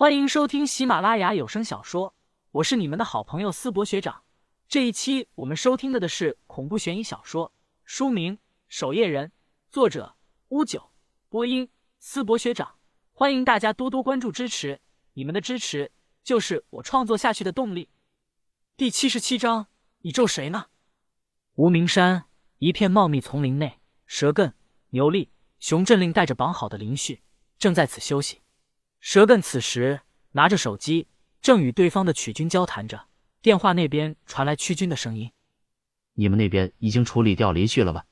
[0.00, 2.14] 欢迎收听喜马拉雅有声小说，
[2.52, 4.22] 我是你们的好朋友思博学长。
[4.68, 7.52] 这一期我们收听的的是恐怖悬疑小说，
[7.84, 8.36] 书名
[8.68, 9.26] 《守夜人》，
[9.68, 10.14] 作者
[10.50, 10.92] 乌九，
[11.28, 12.76] 播音思博学长。
[13.12, 14.80] 欢迎大家多多关注支持，
[15.14, 15.90] 你们的支持
[16.22, 17.90] 就是我创作下去的动力。
[18.76, 19.66] 第七十七章，
[20.02, 20.66] 你咒谁呢？
[21.54, 22.26] 无名山
[22.58, 24.54] 一片茂密丛林内，蛇根、
[24.90, 27.24] 牛力、熊振令带着绑好的林旭
[27.58, 28.42] 正在此休息。
[29.00, 30.00] 蛇根此时
[30.32, 31.06] 拿着手机，
[31.40, 33.06] 正与对方的曲军交谈着。
[33.40, 35.30] 电话那边传来曲军的声音
[36.14, 38.04] ：“你们那边已经处理掉林旭了吧？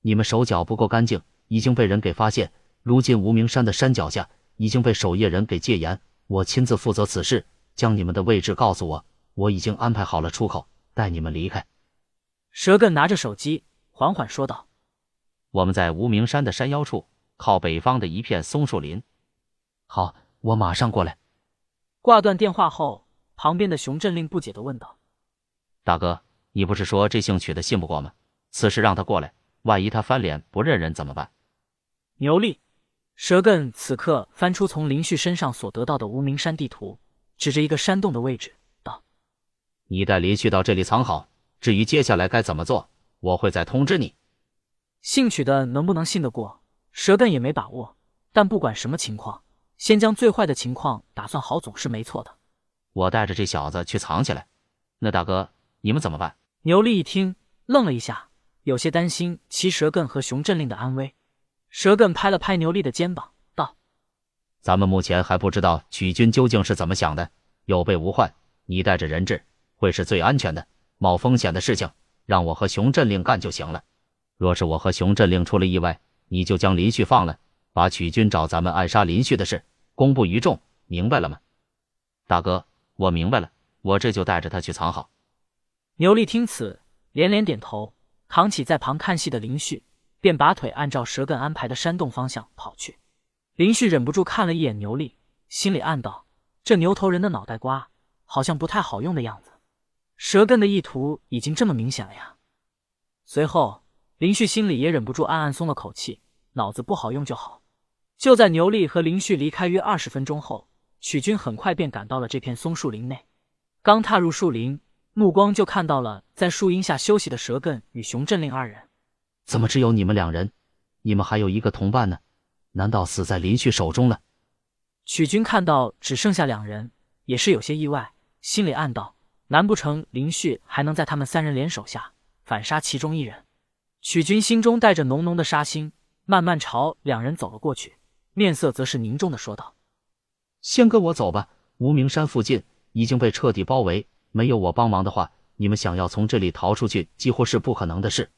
[0.00, 2.52] 你们手脚不够干净，已经被人给发现。
[2.82, 11.64] 如今无名山的山脚下已经被守夜人给戒严，我亲自负责此事，将你们的位置告诉我，我已经安排好了出口，带你们离开。”
[12.50, 14.66] 蛇根拿着手机缓缓说道
[15.52, 19.00] ：“我们在无名山的山腰处，靠北方的一片松树林。
[19.86, 21.18] 好。”我马上过来。
[22.00, 24.98] 挂断电话后，旁边的熊振令不解的问道
[25.84, 26.22] ：“大哥，
[26.52, 28.12] 你不是说这姓曲的信不过吗？
[28.50, 31.30] 此时让他过来，万一他翻脸不认人怎么办？”
[32.18, 32.60] 牛力、
[33.14, 36.98] 蛇根此刻翻出从林旭身上所得到的无名山地图，
[37.36, 39.04] 指着一个山洞的位置道
[39.86, 41.28] ：“你带林旭到这里藏好，
[41.60, 44.16] 至于接下来该怎么做，我会再通知你。”
[45.02, 46.62] 姓曲的能不能信得过？
[46.90, 47.96] 蛇根也没把握，
[48.32, 49.44] 但不管什么情况。
[49.82, 52.32] 先将最坏的情况打算好，总是没错的。
[52.92, 54.46] 我带着这小子去藏起来。
[55.00, 56.36] 那大哥，你们怎么办？
[56.60, 57.34] 牛力一听，
[57.66, 58.28] 愣了一下，
[58.62, 61.16] 有些担心其蛇根和熊振令的安危。
[61.68, 63.74] 蛇根拍了拍牛力的肩膀，道
[64.62, 67.28] ：“咱们目前还不知道曲军究竟是怎么想的，
[67.64, 68.32] 有备无患。
[68.66, 69.44] 你带着人质
[69.74, 70.64] 会是最安全的。
[70.98, 71.90] 冒风险的事情，
[72.24, 73.82] 让我和熊振令干就行了。
[74.36, 77.36] 若是我和熊振令出了意外，你就将林旭放了，
[77.72, 79.60] 把曲军找咱们暗杀林旭的事。”
[80.02, 81.38] 公布于众，明白了吗？
[82.26, 85.10] 大哥，我明白了，我这就带着他去藏好。
[85.94, 86.80] 牛力听此，
[87.12, 87.94] 连连点头，
[88.26, 89.84] 扛起在旁看戏的林旭，
[90.20, 92.98] 便拔腿按照蛇根安排的山洞方向跑去。
[93.54, 95.18] 林旭忍不住看了一眼牛力，
[95.48, 96.26] 心里暗道：
[96.64, 97.88] 这牛头人的脑袋瓜
[98.24, 99.52] 好像不太好用的样子。
[100.16, 102.38] 蛇根的意图已经这么明显了呀。
[103.24, 103.84] 随后，
[104.18, 106.20] 林旭心里也忍不住暗暗松了口气，
[106.54, 107.61] 脑子不好用就好。
[108.18, 110.68] 就在牛力和林旭离开约二十分钟后，
[111.00, 113.26] 曲军很快便赶到了这片松树林内。
[113.82, 114.80] 刚踏入树林，
[115.12, 118.88] 目光就看到了在树荫下休息的蛇根与熊振令二人。
[119.44, 120.52] 怎么只有你们两人？
[121.02, 122.18] 你们还有一个同伴呢？
[122.72, 124.20] 难道死在林旭手中了？
[125.04, 126.92] 曲军看到只剩下两人，
[127.24, 129.16] 也是有些意外，心里暗道：
[129.48, 132.12] 难不成林旭还能在他们三人联手下
[132.44, 133.44] 反杀其中一人？
[134.00, 135.92] 曲军心中带着浓浓的杀心，
[136.24, 137.96] 慢慢朝两人走了过去。
[138.34, 139.74] 面色则是凝重的说道
[140.62, 141.48] ：“先跟我走吧，
[141.78, 142.62] 无名山附近
[142.92, 148.30] 已经被彻底包围，没有我帮忙的话，你们想要从这里逃出去几乎是不可能的事。”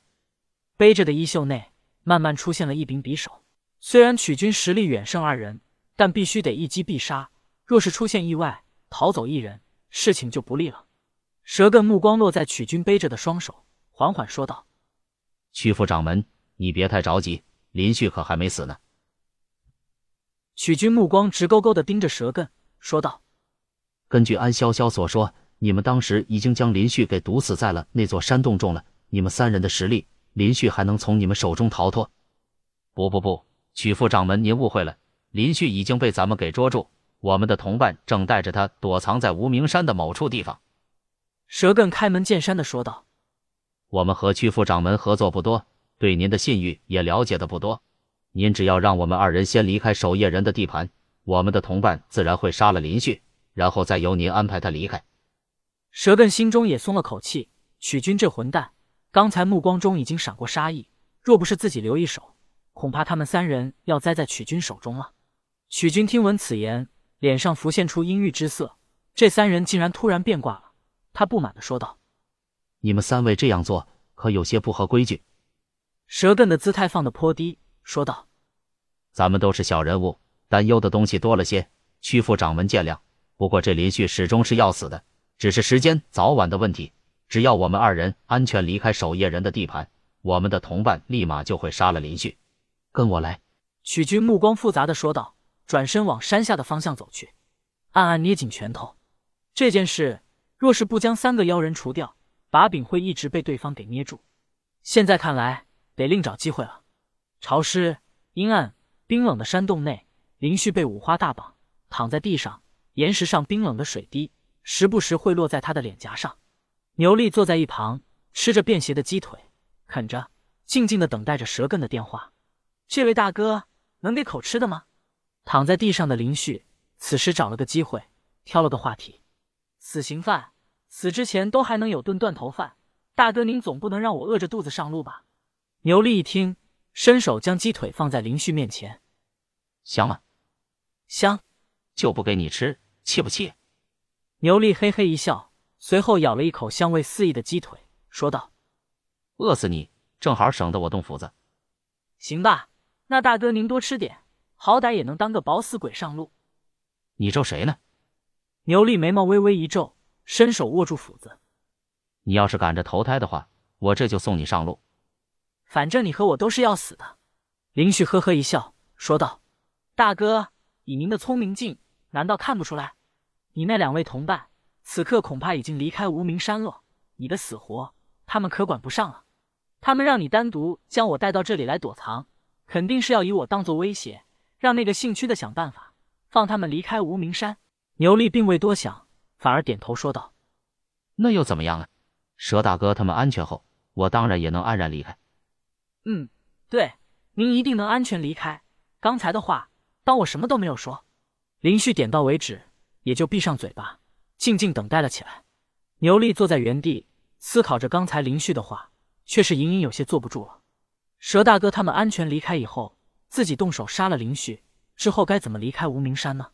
[0.76, 1.70] 背着的衣袖内
[2.02, 3.42] 慢慢出现了一柄匕首。
[3.78, 5.60] 虽然曲军实力远胜二人，
[5.94, 7.30] 但必须得一击必杀。
[7.64, 10.86] 若是出现意外，逃走一人，事情就不利了。
[11.42, 14.66] 蛇根目光落在曲军背着的双手，缓缓说道
[15.52, 16.24] ：“曲副掌门，
[16.56, 18.78] 你别太着急，林旭可还没死呢。”
[20.56, 22.48] 曲军目光直勾勾的盯着蛇根，
[22.78, 23.22] 说道
[24.08, 28.84] ：“根据安潇潇所说，你们当时已经将林旭给毒死在了那座山洞中了。
[29.08, 32.08] 你们三人的实力，林旭还能从你们手中逃脱
[32.94, 33.44] ？”“不不不，
[33.74, 34.96] 曲副掌门，您误会了。
[35.30, 36.88] 林旭已经被咱们给捉住，
[37.18, 40.60] 我们的同伴正带着他躲藏在无名山的某处地方。”
[41.48, 43.06] 蛇根开门见山的说道
[43.90, 45.66] ：“我们和曲副掌门合作不多，
[45.98, 47.82] 对您的信誉也了解的不多。”
[48.36, 50.90] 您只要让我们二人先离开守夜人的地盘，
[51.22, 53.22] 我们的同伴自然会杀了林旭，
[53.52, 55.04] 然后再由您安排他离开。
[55.92, 58.72] 蛇根心中也松了口气，曲军这混蛋，
[59.12, 60.88] 刚才目光中已经闪过杀意，
[61.22, 62.34] 若不是自己留一手，
[62.72, 65.12] 恐怕他们三人要栽在曲军手中了。
[65.68, 66.88] 曲军听闻此言，
[67.20, 68.76] 脸上浮现出阴郁之色，
[69.14, 70.72] 这三人竟然突然变卦了，
[71.12, 72.00] 他不满的说道
[72.82, 73.86] ：“你们三位这样做，
[74.16, 75.22] 可有些不合规矩。”
[76.08, 77.60] 蛇根的姿态放得颇低。
[77.84, 78.28] 说道
[79.14, 80.18] ：“咱们都是小人物，
[80.48, 81.68] 担忧的东西多了些，
[82.00, 82.98] 屈副掌门见谅。
[83.36, 85.04] 不过这林旭始终是要死的，
[85.38, 86.92] 只是时间早晚的问题。
[87.28, 89.88] 只要我们二人安全离开守夜人的地盘，
[90.20, 92.36] 我们的同伴立马就会杀了林旭。
[92.90, 93.40] 跟我来。”
[93.84, 97.30] 曲军目光复杂的说道，转身往山下的方向走去，
[97.92, 98.96] 暗暗捏紧拳头。
[99.54, 100.22] 这件事
[100.58, 102.16] 若是不将三个妖人除掉，
[102.50, 104.20] 把柄会一直被对方给捏住。
[104.82, 106.80] 现在看来，得另找机会了。
[107.40, 107.98] 潮湿、
[108.32, 108.74] 阴暗、
[109.06, 110.06] 冰冷的山洞内，
[110.38, 111.56] 林旭被五花大绑，
[111.90, 112.62] 躺在地上，
[112.94, 116.38] 岩石上冰冷的水滴时不时会落在他的脸颊上。
[116.94, 118.00] 牛力坐在一旁，
[118.32, 119.38] 吃着便携的鸡腿，
[119.86, 120.30] 啃着，
[120.64, 122.32] 静静的等待着舌根的电话。
[122.88, 123.64] 这位大哥，
[124.00, 124.84] 能给口吃的吗？
[125.44, 126.64] 躺在地上的林旭
[126.96, 128.04] 此时找了个机会，
[128.44, 129.20] 挑了个话题：
[129.78, 130.52] 死刑犯
[130.88, 132.76] 死之前都还能有顿断头饭，
[133.14, 135.24] 大哥您总不能让我饿着肚子上路吧？
[135.82, 136.56] 牛力一听，
[136.94, 139.02] 伸手将鸡腿放在林旭面前，
[139.82, 140.20] 香吗？
[141.08, 141.40] 香，
[141.96, 143.52] 就不给你吃，气不气？
[144.38, 148.52] 牛力嘿嘿一笑，随后咬了一口香味四溢的鸡腿，说道
[149.38, 151.32] ：“饿死你，正好省得我动斧子。”
[152.16, 152.68] 行吧，
[153.08, 154.18] 那大哥您多吃点，
[154.54, 156.32] 好歹也能当个饱死鬼上路。
[157.16, 157.78] 你咒谁呢？
[158.62, 161.40] 牛力眉毛微微一皱，伸手握住斧子。
[162.22, 163.48] 你要是赶着投胎的话，
[163.78, 164.80] 我这就送你上路。
[165.74, 167.18] 反正你和我都是要死的。
[167.72, 169.40] 林旭呵呵一笑，说道
[169.96, 170.50] ：“大哥，
[170.84, 171.80] 以您的聪明劲，
[172.10, 172.94] 难道看不出来？
[173.54, 174.46] 你那两位同伴
[174.84, 176.82] 此刻恐怕已经离开无名山了。
[177.16, 177.92] 你的死活，
[178.24, 179.24] 他们可管不上了。
[179.80, 182.28] 他们让你单独将我带到这里来躲藏，
[182.68, 184.22] 肯定是要以我当做威胁，
[184.58, 185.92] 让那个姓屈的想办法
[186.28, 187.56] 放他们离开无名山。”
[187.98, 190.34] 牛力并未多想，反而点头说道
[191.18, 191.88] ：“那又怎么样啊？
[192.36, 195.18] 蛇大哥他们安全后，我当然也能安然离开。”
[196.04, 196.28] 嗯，
[196.68, 196.94] 对，
[197.34, 198.62] 您一定能安全离开。
[199.00, 199.70] 刚才的话，
[200.02, 201.04] 当我什么都没有说。
[201.60, 202.62] 林旭点到为止，
[203.02, 204.00] 也就闭上嘴巴，
[204.36, 205.44] 静静等待了起来。
[206.00, 207.06] 牛力坐在原地，
[207.38, 208.90] 思考着刚才林旭的话，
[209.24, 210.60] 却是隐隐有些坐不住了。
[211.18, 212.98] 蛇大哥他们安全离开以后，
[213.28, 214.62] 自己动手杀了林旭
[214.96, 216.52] 之后，该怎么离开无名山呢？